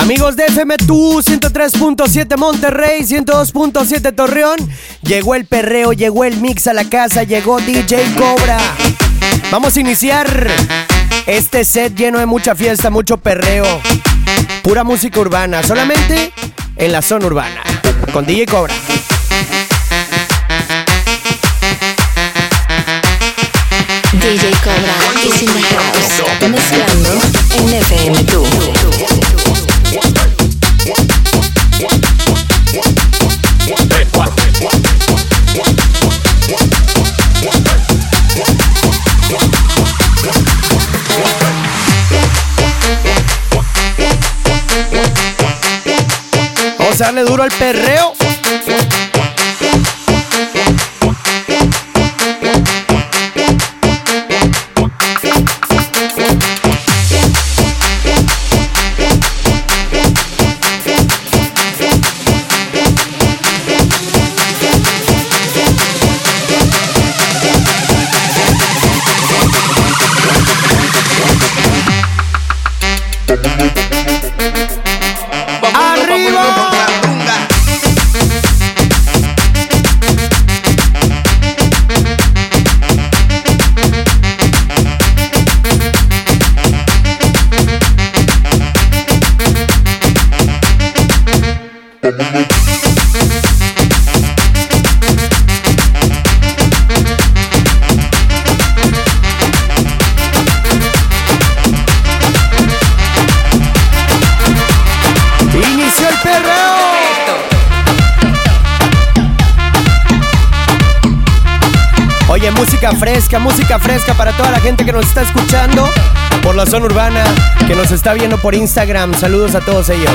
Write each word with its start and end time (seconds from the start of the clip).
Amigos 0.00 0.34
de 0.34 0.46
FM2 0.46 1.24
103.7 1.24 2.38
Monterrey, 2.38 3.02
102.7 3.02 4.14
Torreón, 4.14 4.56
llegó 5.02 5.34
el 5.34 5.44
perreo, 5.44 5.92
llegó 5.92 6.24
el 6.24 6.38
mix 6.40 6.66
a 6.68 6.72
la 6.72 6.88
casa, 6.88 7.22
llegó 7.22 7.60
DJ 7.60 8.14
Cobra. 8.16 8.58
Vamos 9.52 9.76
a 9.76 9.80
iniciar 9.80 10.48
este 11.26 11.66
set 11.66 11.94
lleno 11.94 12.18
de 12.18 12.24
mucha 12.24 12.54
fiesta, 12.54 12.88
mucho 12.88 13.18
perreo, 13.18 13.66
pura 14.62 14.84
música 14.84 15.20
urbana, 15.20 15.62
solamente 15.62 16.32
en 16.76 16.92
la 16.92 17.02
zona 17.02 17.26
urbana, 17.26 17.60
con 18.10 18.24
DJ 18.24 18.46
Cobra. 18.46 18.72
DJ 24.12 24.50
Cobra 24.64 24.94
is 25.26 25.42
in 25.42 25.52
the 25.52 25.62
house, 25.76 26.48
mezclando 26.48 27.20
en 27.52 27.68
FM2. 27.82 29.29
Vamos 46.90 47.02
a 47.02 47.04
darle 47.04 47.22
duro 47.22 47.44
al 47.44 47.52
perreo. 47.52 48.14
Música 112.60 112.92
fresca, 112.92 113.38
música 113.38 113.78
fresca 113.78 114.12
para 114.12 114.36
toda 114.36 114.50
la 114.50 114.60
gente 114.60 114.84
que 114.84 114.92
nos 114.92 115.06
está 115.06 115.22
escuchando 115.22 115.88
por 116.42 116.54
la 116.54 116.66
zona 116.66 116.84
urbana, 116.84 117.24
que 117.66 117.74
nos 117.74 117.90
está 117.90 118.12
viendo 118.12 118.36
por 118.36 118.54
Instagram. 118.54 119.14
Saludos 119.14 119.54
a 119.54 119.60
todos 119.60 119.88
ellos. 119.88 120.12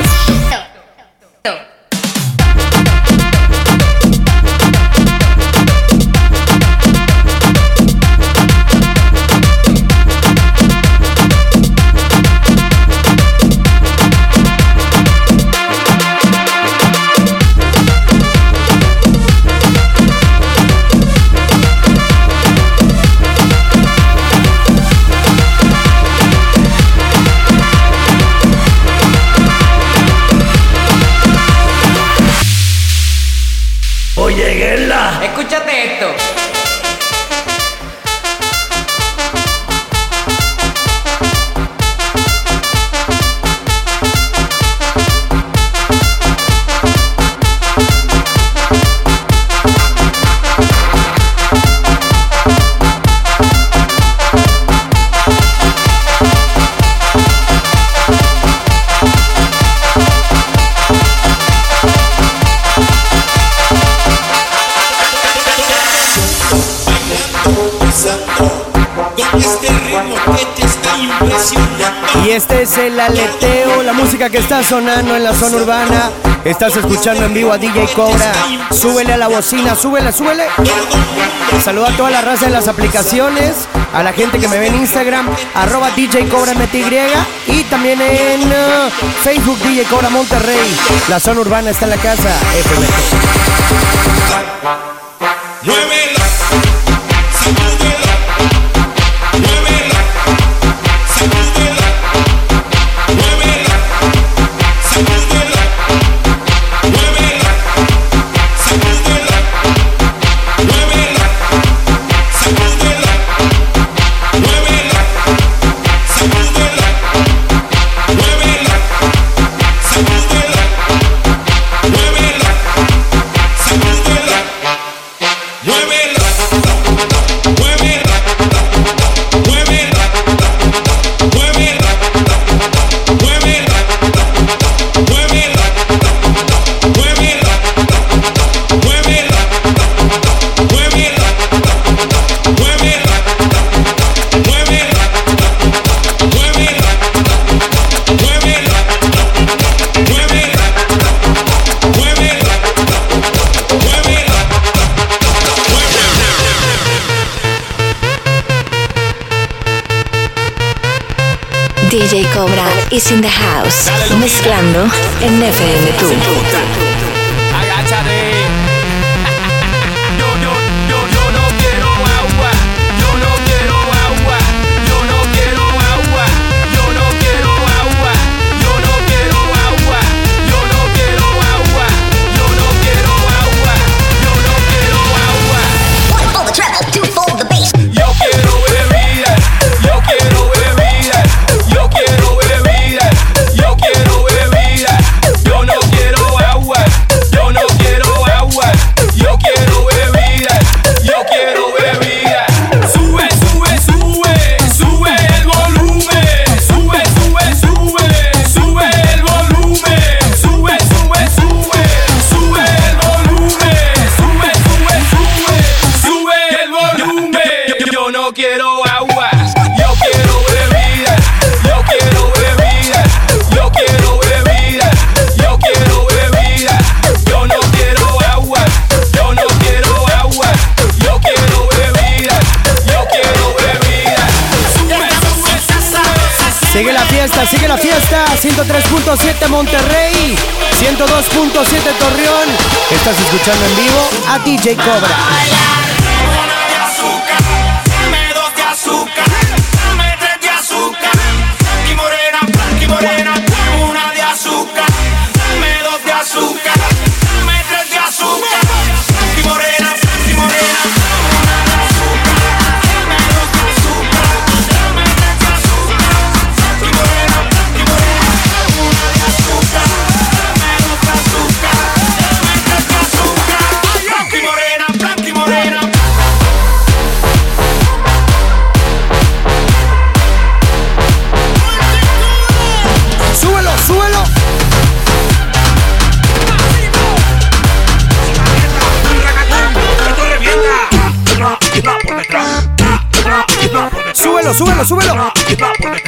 Y 72.24 72.30
este 72.30 72.62
es 72.62 72.76
el 72.78 72.98
aleteo, 72.98 73.82
la 73.82 73.92
música 73.92 74.30
que 74.30 74.38
está 74.38 74.62
sonando 74.62 75.16
en 75.16 75.24
la 75.24 75.34
zona 75.34 75.56
urbana. 75.56 76.10
Estás 76.44 76.76
escuchando 76.76 77.24
en 77.24 77.34
vivo 77.34 77.52
a 77.52 77.58
DJ 77.58 77.88
Cobra. 77.94 78.32
Súbele 78.70 79.12
a 79.12 79.16
la 79.16 79.28
bocina, 79.28 79.74
súbele, 79.74 80.12
súbele. 80.12 80.44
Saluda 81.62 81.88
a 81.88 81.96
toda 81.96 82.10
la 82.10 82.22
raza 82.22 82.46
de 82.46 82.52
las 82.52 82.68
aplicaciones, 82.68 83.68
a 83.92 84.02
la 84.02 84.12
gente 84.12 84.38
que 84.38 84.46
me 84.48 84.58
ve 84.58 84.68
en 84.68 84.76
Instagram, 84.76 85.26
arroba 85.54 85.90
DJ 85.90 86.28
Cobra 86.28 86.54
MTY 86.54 86.84
y 87.48 87.62
también 87.64 88.00
en 88.00 88.42
uh, 88.42 88.90
Facebook 89.22 89.58
DJ 89.58 89.84
Cobra 89.84 90.10
Monterrey. 90.10 90.76
La 91.08 91.18
zona 91.18 91.40
urbana 91.40 91.70
está 91.70 91.86
en 91.86 91.90
la 91.90 91.96
casa, 91.96 92.30
FM. 92.60 92.86
9 95.62 96.05
Mezclando 164.20 164.84
en 165.22 165.42
FM 165.42 165.90
Tour. 165.98 166.85
103.7 238.56 239.48
Monterrey, 239.48 240.34
102.7 240.80 241.98
Torreón. 241.98 242.48
Estás 242.90 243.20
escuchando 243.20 243.66
en 243.66 243.76
vivo 243.76 244.08
a 244.30 244.38
DJ 244.38 244.76
Cobra. 244.76 245.95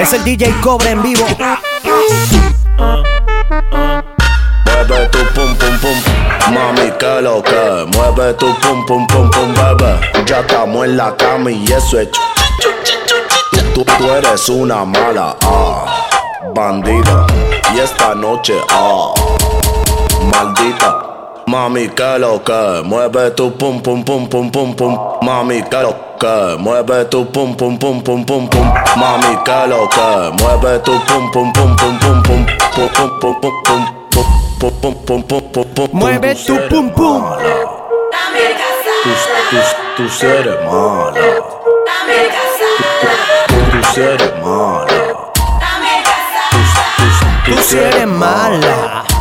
Es 0.08 0.14
el 0.14 0.24
DJ 0.24 0.54
Cobra 0.62 0.88
en 0.88 1.02
vivo. 1.02 1.26
Mueve 4.64 5.06
tu 5.10 5.18
pum 5.34 5.54
pum 5.56 5.78
pum, 5.80 6.54
mami 6.54 6.90
que 6.98 7.20
lo 7.20 7.42
que 7.42 7.86
Mueve 7.92 8.32
tu 8.38 8.46
pum 8.60 8.86
pum 8.86 9.06
pum 9.06 9.30
pum, 9.30 9.54
bebé 9.54 10.00
Ya 10.24 10.40
estamos 10.40 10.86
en 10.86 10.96
la 10.96 11.14
cama 11.14 11.50
y 11.50 11.62
eso 11.66 12.00
es. 12.00 12.08
Tú, 13.74 13.84
tú 13.84 14.10
eres 14.10 14.48
una 14.48 14.82
mala, 14.86 15.36
ah 15.42 16.06
Bandida. 16.54 17.26
Y 17.74 17.80
esta 17.80 18.14
noche, 18.14 18.54
ah 18.70 19.12
Maldita 20.32 21.07
Mami 21.48 21.88
que 21.88 22.18
lo 22.18 22.44
que 22.44 22.82
Mueve 22.84 23.30
tu 23.30 23.50
pum 23.50 23.80
pum 23.80 24.04
pum 24.04 24.28
pum 24.28 24.50
pum 24.50 24.74
pum 24.74 24.98
Mami 25.22 25.62
que 25.62 25.80
lo 25.80 25.94
que 26.20 26.56
Mueve 26.58 27.06
tu 27.06 27.24
pum 27.24 27.56
pum 27.56 27.78
pum 27.78 28.02
pum 28.02 28.22
pum 28.22 28.46
pum 28.48 28.66
Mami 28.96 29.34
que 29.46 29.66
lo 29.66 29.88
que 29.88 30.30
Mueve 30.42 30.78
tu 30.84 30.92
pum 31.06 31.30
pum 31.32 31.50
pum 31.54 31.74
pum 31.74 31.98
pum 32.00 32.22
pum 32.22 32.46
Pum 32.74 32.88
pum 32.92 33.10
pum 33.18 33.34
pum 33.40 33.52
pum 33.64 33.80
pum 34.10 34.24
pum 34.60 34.82
pum 34.82 34.94
pum 35.06 35.22
pum 35.22 35.42
pum 35.50 35.64
pum 35.74 35.88
Mueve 35.94 36.34
tu 36.34 36.58
pum 36.68 36.90
pum. 36.90 37.22
Tú, 39.96 40.02
eres 40.22 40.58
mala 40.70 41.14
Tú 43.70 44.00
eres 44.02 44.32
mala 44.44 44.86
Tú 47.46 47.76
eres 47.76 48.06
mala. 48.06 49.17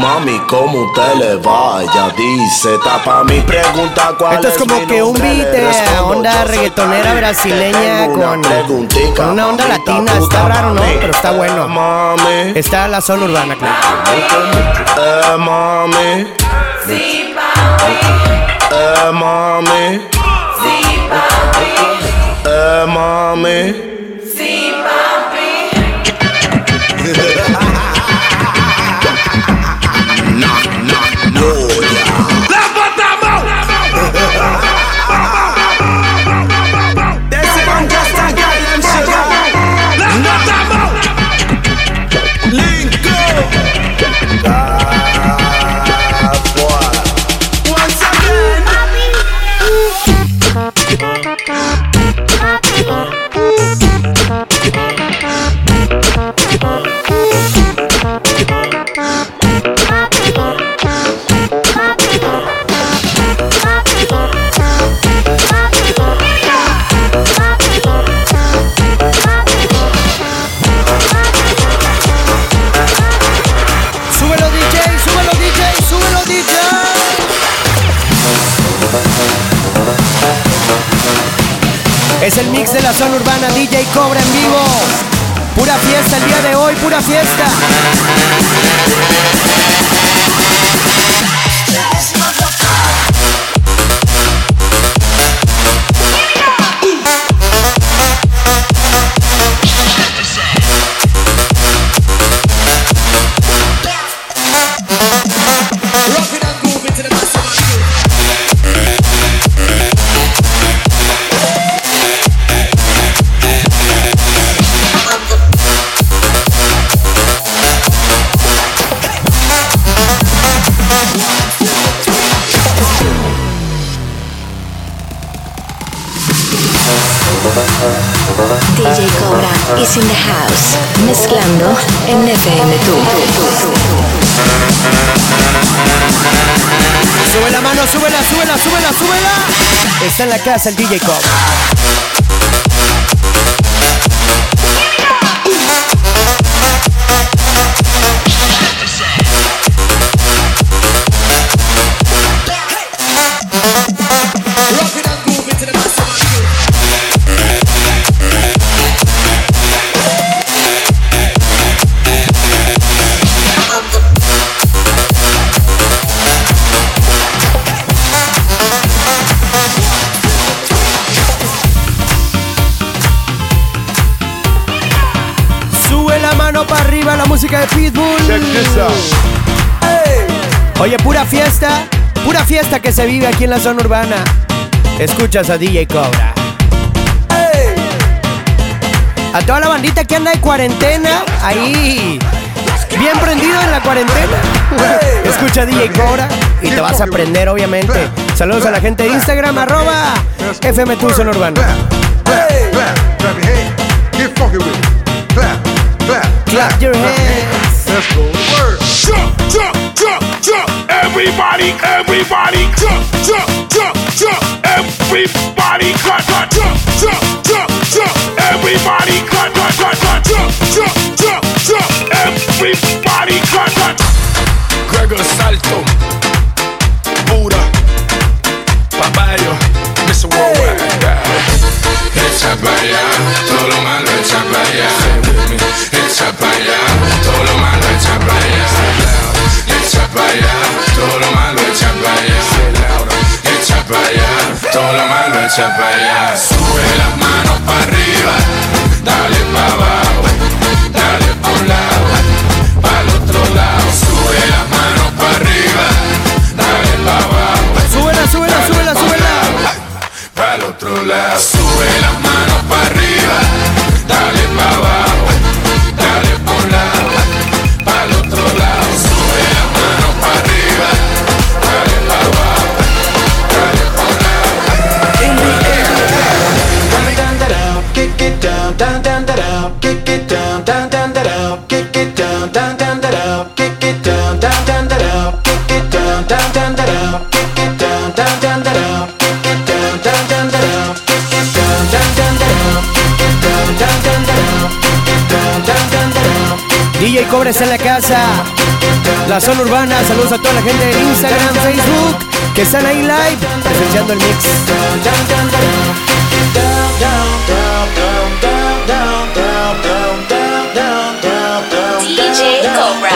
Mami, 0.00 0.38
¿cómo 0.48 0.80
usted 0.82 1.14
le 1.14 1.36
vaya? 1.36 2.10
Dice, 2.16 2.76
tapa 2.84 3.24
mi 3.24 3.40
pregunta 3.40 4.14
cuál 4.18 4.34
Esto 4.34 4.48
es 4.48 4.58
como 4.58 4.74
mi 4.80 4.86
que 4.86 5.02
un 5.02 5.12
nombre? 5.14 5.34
beat 5.36 5.52
Le 5.52 5.60
de 5.60 5.98
onda 6.00 6.44
reggaetonera 6.44 7.14
brasileña 7.14 8.06
con- 8.12 8.42
preguntica, 8.42 9.14
con 9.14 9.30
una 9.30 9.48
onda 9.48 9.66
latina. 9.68 10.12
Está 10.18 10.48
raro, 10.48 10.74
¿no? 10.74 10.80
mami. 10.82 10.96
Pero 11.00 11.12
está 11.12 11.30
bueno. 11.32 11.68
Mami, 11.68 12.52
Está 12.54 12.88
la 12.88 13.00
zona 13.00 13.24
urbana, 13.24 13.56
claro. 13.56 13.74
eh, 14.98 15.36
mami. 15.38 16.26
Eh, 18.70 19.12
mami. 19.12 20.00
Eh, 22.44 22.84
mami. 22.86 23.95
El 82.38 82.50
mix 82.50 82.70
de 82.72 82.82
la 82.82 82.92
zona 82.92 83.16
urbana 83.16 83.48
DJ 83.48 83.82
Cobra 83.94 84.20
en 84.20 84.32
vivo. 84.32 84.60
Pura 85.56 85.74
fiesta 85.78 86.18
el 86.18 86.24
día 86.26 86.42
de 86.42 86.54
hoy, 86.54 86.74
pura 86.76 87.00
fiesta. 87.00 87.46
Está 140.16 140.24
en 140.24 140.30
la 140.30 140.38
casa 140.38 140.70
el 140.70 140.76
DJ 140.76 140.98
Cobra. 141.00 142.05
Oye, 180.86 180.98
pura 180.98 181.24
fiesta, 181.24 181.68
pura 182.24 182.44
fiesta 182.44 182.78
que 182.78 182.92
se 182.92 183.06
vive 183.06 183.26
aquí 183.26 183.42
en 183.42 183.50
la 183.50 183.58
zona 183.58 183.82
urbana. 183.82 184.22
Escuchas 185.00 185.50
a 185.50 185.58
DJ 185.58 185.88
Cobra. 185.88 186.32
A 189.34 189.40
toda 189.44 189.58
la 189.58 189.66
bandita 189.66 190.04
que 190.04 190.14
anda 190.14 190.30
de 190.30 190.38
cuarentena, 190.38 191.24
ahí 191.42 192.20
bien 193.00 193.18
prendido 193.20 193.60
en 193.62 193.70
la 193.72 193.82
cuarentena. 193.82 194.36
Escucha 195.24 195.66
DJ 195.66 195.90
Cobra 195.90 196.28
y 196.62 196.68
te 196.68 196.80
vas 196.80 197.00
a 197.00 197.04
aprender, 197.04 197.48
obviamente. 197.48 198.08
Saludos 198.36 198.64
a 198.66 198.70
la 198.70 198.80
gente 198.80 199.02
de 199.02 199.08
Instagram, 199.08 199.58
arroba 199.58 200.14
FM 200.62 200.94
Tucson 200.98 201.26
Urbano. 201.26 201.62
Champaias 245.56 246.55
En 297.46 297.68
la 297.70 297.78
casa. 297.78 298.18
La 299.28 299.40
zona 299.40 299.60
urbana. 299.60 299.94
Saludos 300.08 300.32
a 300.32 300.38
toda 300.38 300.52
la 300.54 300.62
gente 300.62 300.84
de 300.84 301.00
Instagram, 301.00 301.54
Facebook, 301.62 302.16
que 302.56 302.62
están 302.62 302.84
ahí 302.84 303.02
live 303.02 303.38
presenciando 303.62 304.14
el 304.14 304.18
mix. 304.18 304.44
DJ 312.02 312.62
Cobra. 312.74 313.15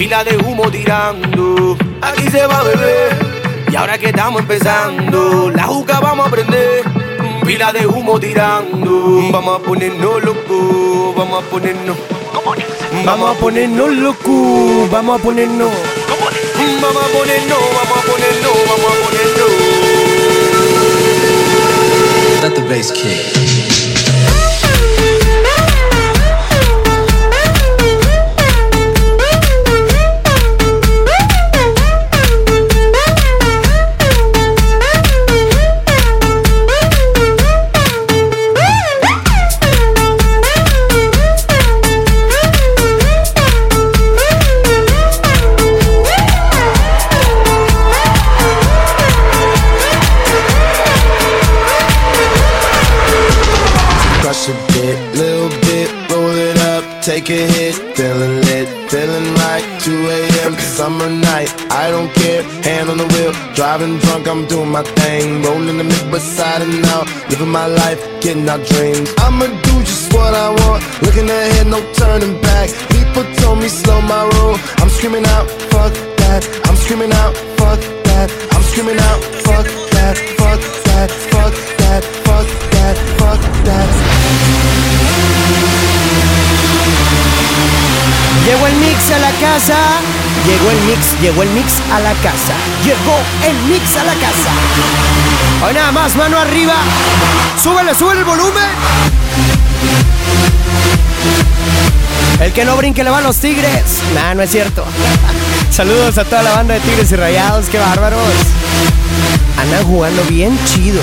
Pila 0.00 0.24
de 0.24 0.34
humo 0.38 0.70
tirando 0.70 1.76
Aquí 2.00 2.22
se 2.30 2.46
va 2.46 2.62
bebé 2.62 3.10
Y 3.70 3.76
ahora 3.76 3.98
que 3.98 4.06
estamos 4.06 4.40
empezando 4.40 5.50
La 5.50 5.64
juca 5.64 6.00
vamos 6.00 6.26
a 6.26 6.30
prender 6.30 6.84
Pila 7.44 7.70
de 7.70 7.86
humo 7.86 8.18
tirando 8.18 9.30
Vamos 9.30 9.60
a 9.60 9.62
ponernos 9.62 10.24
loco 10.24 11.12
Vamos 11.14 11.44
a 11.44 11.50
ponernos 11.50 11.98
Vamos 13.04 13.36
a 13.36 13.38
ponernos 13.38 13.90
loco. 13.90 14.88
Vamos 14.90 15.20
a 15.20 15.22
ponernos. 15.22 15.70
Vamos 16.08 17.04
a 17.04 17.08
ponernos 17.18 17.58
Vamos 17.60 17.98
a 17.98 18.02
ponernos 18.10 18.56
Vamos 18.70 18.90
a 18.90 19.04
ponernos 19.04 19.50
Let 22.42 22.54
the 22.54 22.62
bass 22.62 22.90
kick. 22.90 23.49
Take 57.22 57.30
a 57.38 57.52
hit, 57.52 57.74
feeling 57.96 58.36
lit, 58.40 58.68
feeling 58.90 59.34
right. 59.34 59.64
2 59.80 60.08
a.m. 60.08 60.54
summer 60.58 61.08
night, 61.08 61.50
I 61.70 61.90
don't 61.90 62.12
care, 62.14 62.42
hand 62.62 62.90
on 62.90 62.98
the 62.98 63.06
wheel, 63.12 63.32
driving 63.54 63.98
drunk, 63.98 64.28
I'm 64.28 64.46
doing 64.46 64.70
my 64.70 64.82
thing, 64.82 65.42
rolling 65.42 65.78
the 65.78 65.84
mid 65.84 66.10
beside 66.10 66.62
and 66.62 66.84
out, 66.86 67.06
living 67.30 67.48
my 67.48 67.66
life, 67.66 68.00
getting 68.20 68.48
our 68.48 68.58
dreams. 68.58 69.12
I'ma 69.18 69.46
do 69.46 69.74
just 69.80 70.12
what 70.12 70.34
I 70.34 70.50
want, 70.60 70.80
looking 71.02 71.28
ahead, 71.28 71.66
no 71.66 71.80
turning 71.94 72.40
back. 72.40 72.68
People 72.90 73.24
told 73.40 73.58
me 73.58 73.68
slow 73.68 74.00
my 74.02 74.22
roll, 74.36 74.56
I'm 74.80 74.90
screaming 74.90 75.26
out, 75.26 75.50
fuck 75.72 75.92
that, 76.20 76.42
I'm 76.66 76.76
screaming 76.76 77.12
out, 77.12 77.34
fuck 77.58 77.80
that, 78.08 78.28
I'm 78.52 78.62
screaming 78.70 79.00
out, 79.08 79.20
fuck 79.44 79.66
that, 79.94 80.16
fuck 80.40 80.60
that, 80.88 81.10
fuck 81.32 81.54
that, 81.80 82.02
fuck 82.24 82.46
that, 82.72 82.96
fuck 83.18 83.40
that. 83.64 84.09
Llegó 88.44 88.66
el 88.66 88.74
mix 88.76 89.10
a 89.10 89.18
la 89.18 89.30
casa. 89.32 89.76
Llegó 90.46 90.70
el 90.70 90.80
mix, 90.82 91.20
llegó 91.20 91.42
el 91.42 91.50
mix 91.50 91.72
a 91.92 92.00
la 92.00 92.12
casa. 92.14 92.54
Llegó 92.84 93.18
el 93.46 93.56
mix 93.68 93.96
a 93.96 94.04
la 94.04 94.14
casa. 94.14 94.50
Hoy 95.66 95.74
nada 95.74 95.92
más, 95.92 96.16
mano 96.16 96.38
arriba. 96.38 96.74
Súbele, 97.62 97.94
súbele 97.94 98.20
el 98.20 98.24
volumen. 98.24 98.70
El 102.40 102.52
que 102.52 102.64
no 102.64 102.76
brinque 102.76 103.04
le 103.04 103.10
va 103.10 103.18
a 103.18 103.20
los 103.20 103.36
tigres. 103.36 103.84
Nah, 104.14 104.34
no 104.34 104.42
es 104.42 104.50
cierto. 104.50 104.84
Saludos 105.70 106.16
a 106.16 106.24
toda 106.24 106.42
la 106.42 106.52
banda 106.52 106.74
de 106.74 106.80
Tigres 106.80 107.12
y 107.12 107.16
Rayados, 107.16 107.66
qué 107.68 107.78
bárbaros. 107.78 108.20
Andan 109.58 109.84
jugando 109.84 110.22
bien 110.24 110.58
chido. 110.64 111.02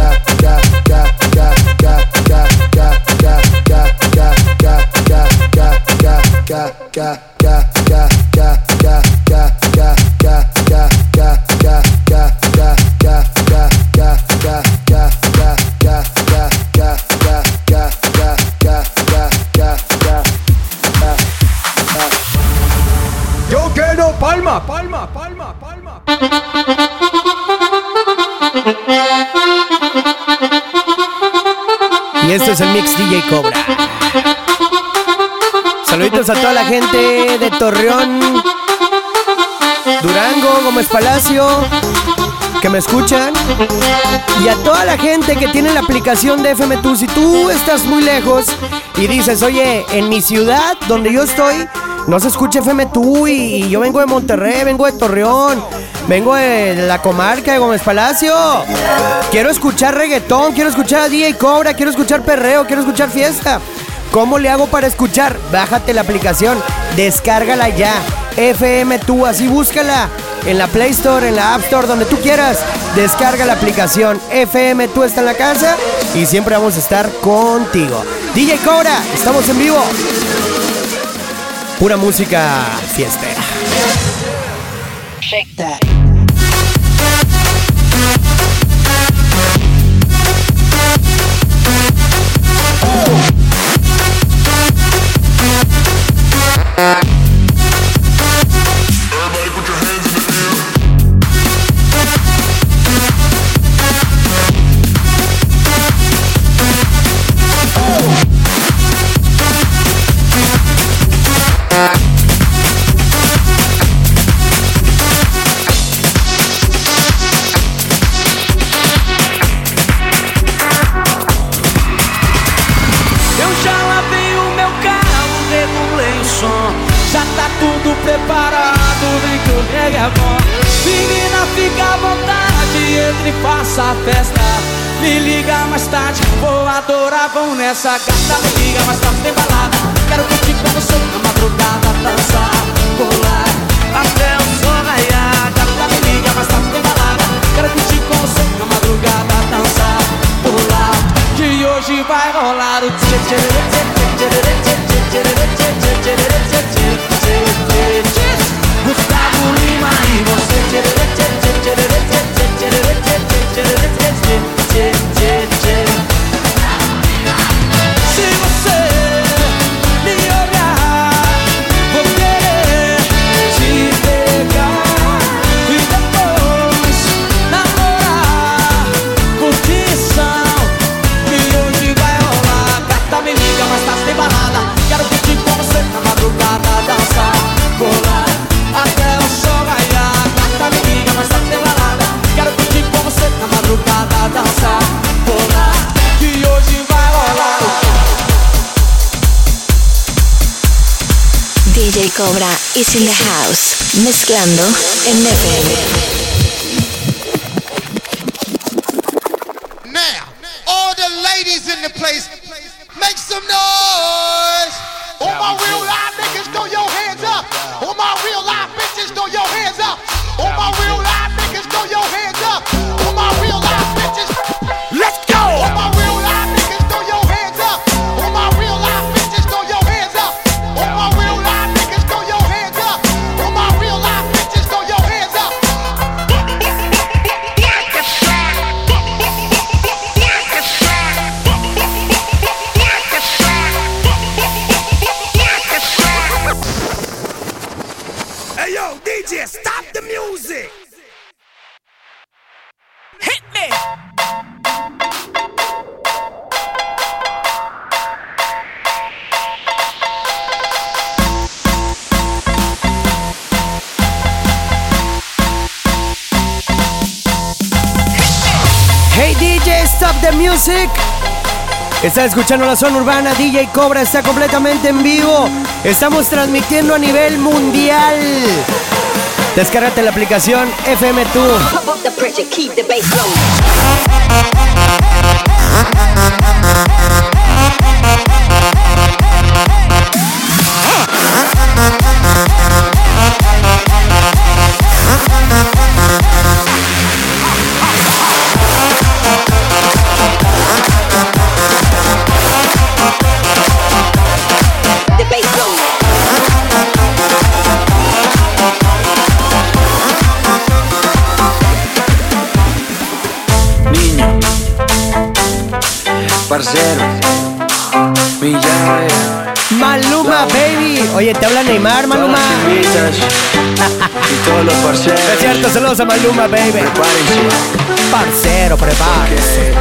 Yo 6.93 7.07
quiero 23.73 24.11
palma, 24.19 24.65
palma, 24.67 25.07
palma, 25.13 25.55
palma. 25.59 26.01
Y 32.23 32.31
este 32.33 32.51
es 32.51 32.59
el 32.59 32.73
mix 32.73 32.97
DJ 32.97 33.21
Cobra. 33.29 33.50
A 36.29 36.35
toda 36.35 36.53
la 36.53 36.65
gente 36.65 37.39
de 37.39 37.49
Torreón, 37.57 38.19
Durango, 40.03 40.59
Gómez 40.63 40.87
Palacio, 40.87 41.47
que 42.61 42.69
me 42.69 42.77
escuchan. 42.77 43.33
Y 44.43 44.47
a 44.47 44.55
toda 44.57 44.85
la 44.85 44.99
gente 44.99 45.35
que 45.35 45.47
tiene 45.47 45.73
la 45.73 45.79
aplicación 45.79 46.43
de 46.43 46.55
FM2. 46.55 46.95
Si 46.95 47.07
tú 47.07 47.49
estás 47.49 47.85
muy 47.85 48.03
lejos 48.03 48.45
y 48.97 49.07
dices, 49.07 49.41
oye, 49.41 49.83
en 49.93 50.09
mi 50.09 50.21
ciudad 50.21 50.77
donde 50.87 51.11
yo 51.11 51.23
estoy, 51.23 51.67
no 52.05 52.19
se 52.19 52.27
escucha 52.27 52.61
FM2 52.61 53.29
y, 53.31 53.33
y 53.63 53.69
yo 53.69 53.79
vengo 53.79 53.99
de 53.99 54.05
Monterrey, 54.05 54.63
vengo 54.63 54.85
de 54.85 54.91
Torreón, 54.91 55.63
vengo 56.07 56.35
de 56.35 56.85
la 56.87 57.01
comarca 57.01 57.53
de 57.53 57.57
Gómez 57.57 57.81
Palacio. 57.81 58.35
Quiero 59.31 59.49
escuchar 59.49 59.95
reggaetón, 59.95 60.53
quiero 60.53 60.69
escuchar 60.69 61.01
a 61.01 61.09
DJ 61.09 61.35
Cobra, 61.35 61.73
quiero 61.73 61.89
escuchar 61.89 62.21
perreo, 62.21 62.67
quiero 62.67 62.83
escuchar 62.83 63.09
fiesta. 63.09 63.59
¿Cómo 64.11 64.39
le 64.39 64.49
hago 64.49 64.67
para 64.67 64.87
escuchar? 64.87 65.37
Bájate 65.51 65.93
la 65.93 66.01
aplicación, 66.01 66.61
descárgala 66.95 67.69
ya. 67.69 67.93
FM2, 68.35 69.27
así 69.27 69.47
búscala 69.47 70.09
en 70.45 70.57
la 70.57 70.67
Play 70.67 70.91
Store, 70.91 71.27
en 71.29 71.35
la 71.35 71.55
App 71.55 71.63
Store, 71.63 71.87
donde 71.87 72.05
tú 72.05 72.17
quieras. 72.17 72.59
Descarga 72.95 73.45
la 73.45 73.53
aplicación. 73.53 74.19
FM2 74.31 75.05
está 75.05 75.21
en 75.21 75.25
la 75.25 75.33
casa 75.35 75.77
y 76.13 76.25
siempre 76.25 76.55
vamos 76.55 76.75
a 76.75 76.79
estar 76.79 77.09
contigo. 77.21 78.03
DJ 78.35 78.57
Cobra, 78.57 79.01
estamos 79.13 79.47
en 79.47 79.59
vivo. 79.59 79.81
Pura 81.79 81.97
música 81.97 82.65
fiestera. 82.93 83.41
Bye. 96.77 97.20
sacar. 137.81 138.20
Cobra 202.21 202.53
is 202.75 202.93
in 202.93 203.03
the 203.03 203.11
house, 203.11 203.75
mezclando 204.03 204.63
en 205.07 205.25
FM. 205.25 206.20
Music. 270.61 270.89
Está 272.03 272.25
escuchando 272.25 272.65
la 272.65 272.75
zona 272.75 272.97
urbana, 272.97 273.33
DJ 273.33 273.69
Cobra 273.73 274.01
está 274.01 274.21
completamente 274.21 274.89
en 274.89 275.01
vivo. 275.01 275.49
Estamos 275.83 276.27
transmitiendo 276.29 276.93
a 276.93 276.99
nivel 276.99 277.39
mundial. 277.39 278.19
Descárgate 279.55 280.03
la 280.03 280.11
aplicación 280.11 280.69
FM2. 280.85 281.81
Maluma, 326.21 326.47
baby. 326.47 326.71
Prepárense. 326.71 328.11
Parcero, 328.11 328.77
prepárese. 328.77 329.73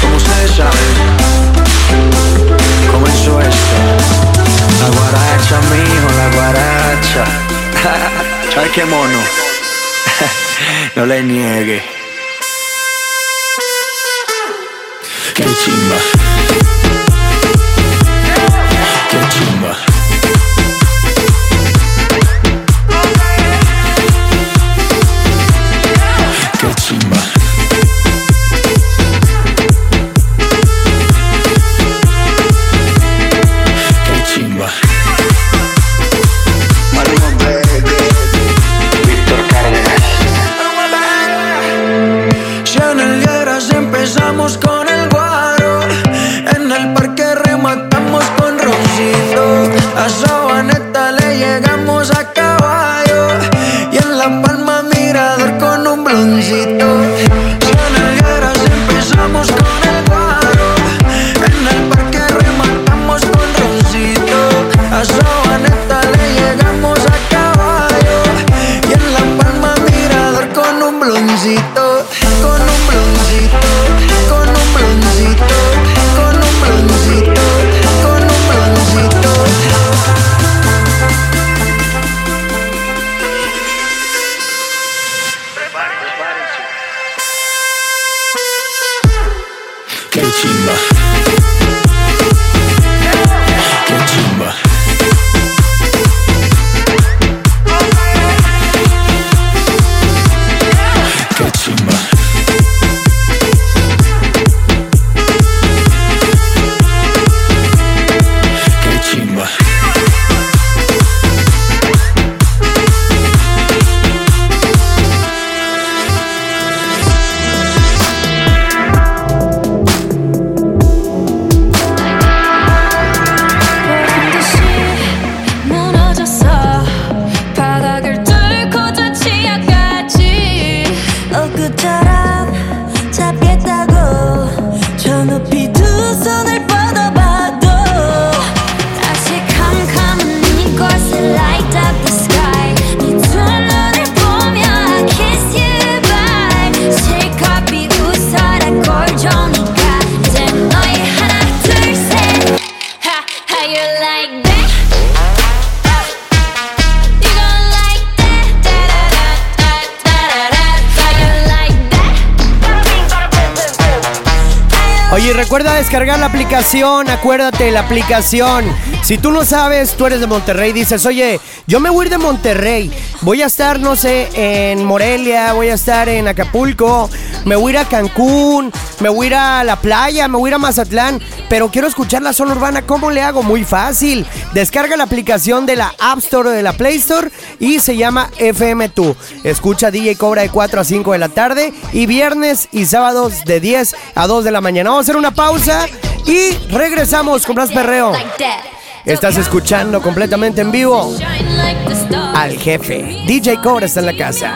Como 0.00 0.16
ustedes 0.16 0.50
saben, 0.50 0.94
comenzó 2.90 3.40
esto. 3.40 3.76
La 4.80 4.88
guaracha, 4.88 5.60
mijo, 5.70 6.08
la 6.18 6.28
guaracha. 6.34 7.24
Ay, 8.62 8.70
qué 8.74 8.84
mono. 8.84 9.18
no 10.96 11.06
le 11.06 11.22
niegue. 11.22 11.84
Qué 15.34 15.44
chimba. 15.44 15.98
Qué 19.08 19.18
chimba. 19.30 19.91
Recuerda 165.52 165.74
descargar 165.74 166.18
la 166.18 166.24
aplicación, 166.24 167.10
acuérdate 167.10 167.70
la 167.70 167.80
aplicación. 167.80 168.64
Si 169.02 169.18
tú 169.18 169.30
no 169.30 169.44
sabes, 169.44 169.98
tú 169.98 170.06
eres 170.06 170.20
de 170.20 170.26
Monterrey, 170.26 170.72
dices, 170.72 171.04
oye, 171.04 171.38
yo 171.66 171.78
me 171.78 171.90
voy 171.90 172.04
a 172.04 172.06
ir 172.06 172.10
de 172.10 172.16
Monterrey, 172.16 172.90
voy 173.22 173.42
a 173.42 173.46
estar, 173.46 173.80
no 173.80 173.96
sé, 173.96 174.28
en 174.34 174.84
Morelia, 174.84 175.52
voy 175.52 175.68
a 175.68 175.74
estar 175.74 176.08
en 176.08 176.28
Acapulco, 176.28 177.08
me 177.44 177.56
voy 177.56 177.72
a 177.72 177.74
ir 177.74 177.78
a 177.78 177.88
Cancún, 177.88 178.72
me 179.00 179.08
voy 179.08 179.26
a 179.26 179.28
ir 179.28 179.34
a 179.34 179.64
la 179.64 179.76
playa, 179.76 180.28
me 180.28 180.38
voy 180.38 180.48
a 180.48 180.50
ir 180.50 180.54
a 180.54 180.58
Mazatlán, 180.58 181.20
pero 181.48 181.70
quiero 181.70 181.88
escuchar 181.88 182.22
la 182.22 182.32
zona 182.32 182.52
urbana, 182.52 182.82
¿cómo 182.82 183.10
le 183.10 183.22
hago? 183.22 183.42
Muy 183.42 183.64
fácil. 183.64 184.26
Descarga 184.52 184.96
la 184.96 185.04
aplicación 185.04 185.66
de 185.66 185.76
la 185.76 185.94
App 185.98 186.18
Store 186.18 186.48
o 186.48 186.52
de 186.52 186.62
la 186.62 186.72
Play 186.72 186.96
Store 186.96 187.30
y 187.58 187.78
se 187.78 187.96
llama 187.96 188.30
FM2. 188.38 189.16
Escucha 189.44 189.90
DJ 189.90 190.16
Cobra 190.16 190.42
de 190.42 190.50
4 190.50 190.80
a 190.80 190.84
5 190.84 191.12
de 191.12 191.18
la 191.18 191.28
tarde 191.28 191.72
y 191.92 192.06
viernes 192.06 192.68
y 192.72 192.86
sábados 192.86 193.44
de 193.44 193.60
10 193.60 193.96
a 194.14 194.26
2 194.26 194.44
de 194.44 194.50
la 194.50 194.60
mañana. 194.60 194.90
Vamos 194.90 195.04
a 195.04 195.06
hacer 195.06 195.16
una 195.16 195.32
pausa 195.32 195.86
y 196.26 196.52
regresamos 196.68 197.46
con 197.46 197.56
más 197.56 197.70
perreo. 197.70 198.12
Estás 199.04 199.36
escuchando 199.36 200.00
completamente 200.00 200.60
en 200.60 200.70
vivo 200.70 201.12
al 202.34 202.56
jefe. 202.58 203.22
DJ 203.26 203.60
Cobra 203.62 203.86
está 203.86 204.00
en 204.00 204.06
la 204.06 204.16
casa. 204.16 204.54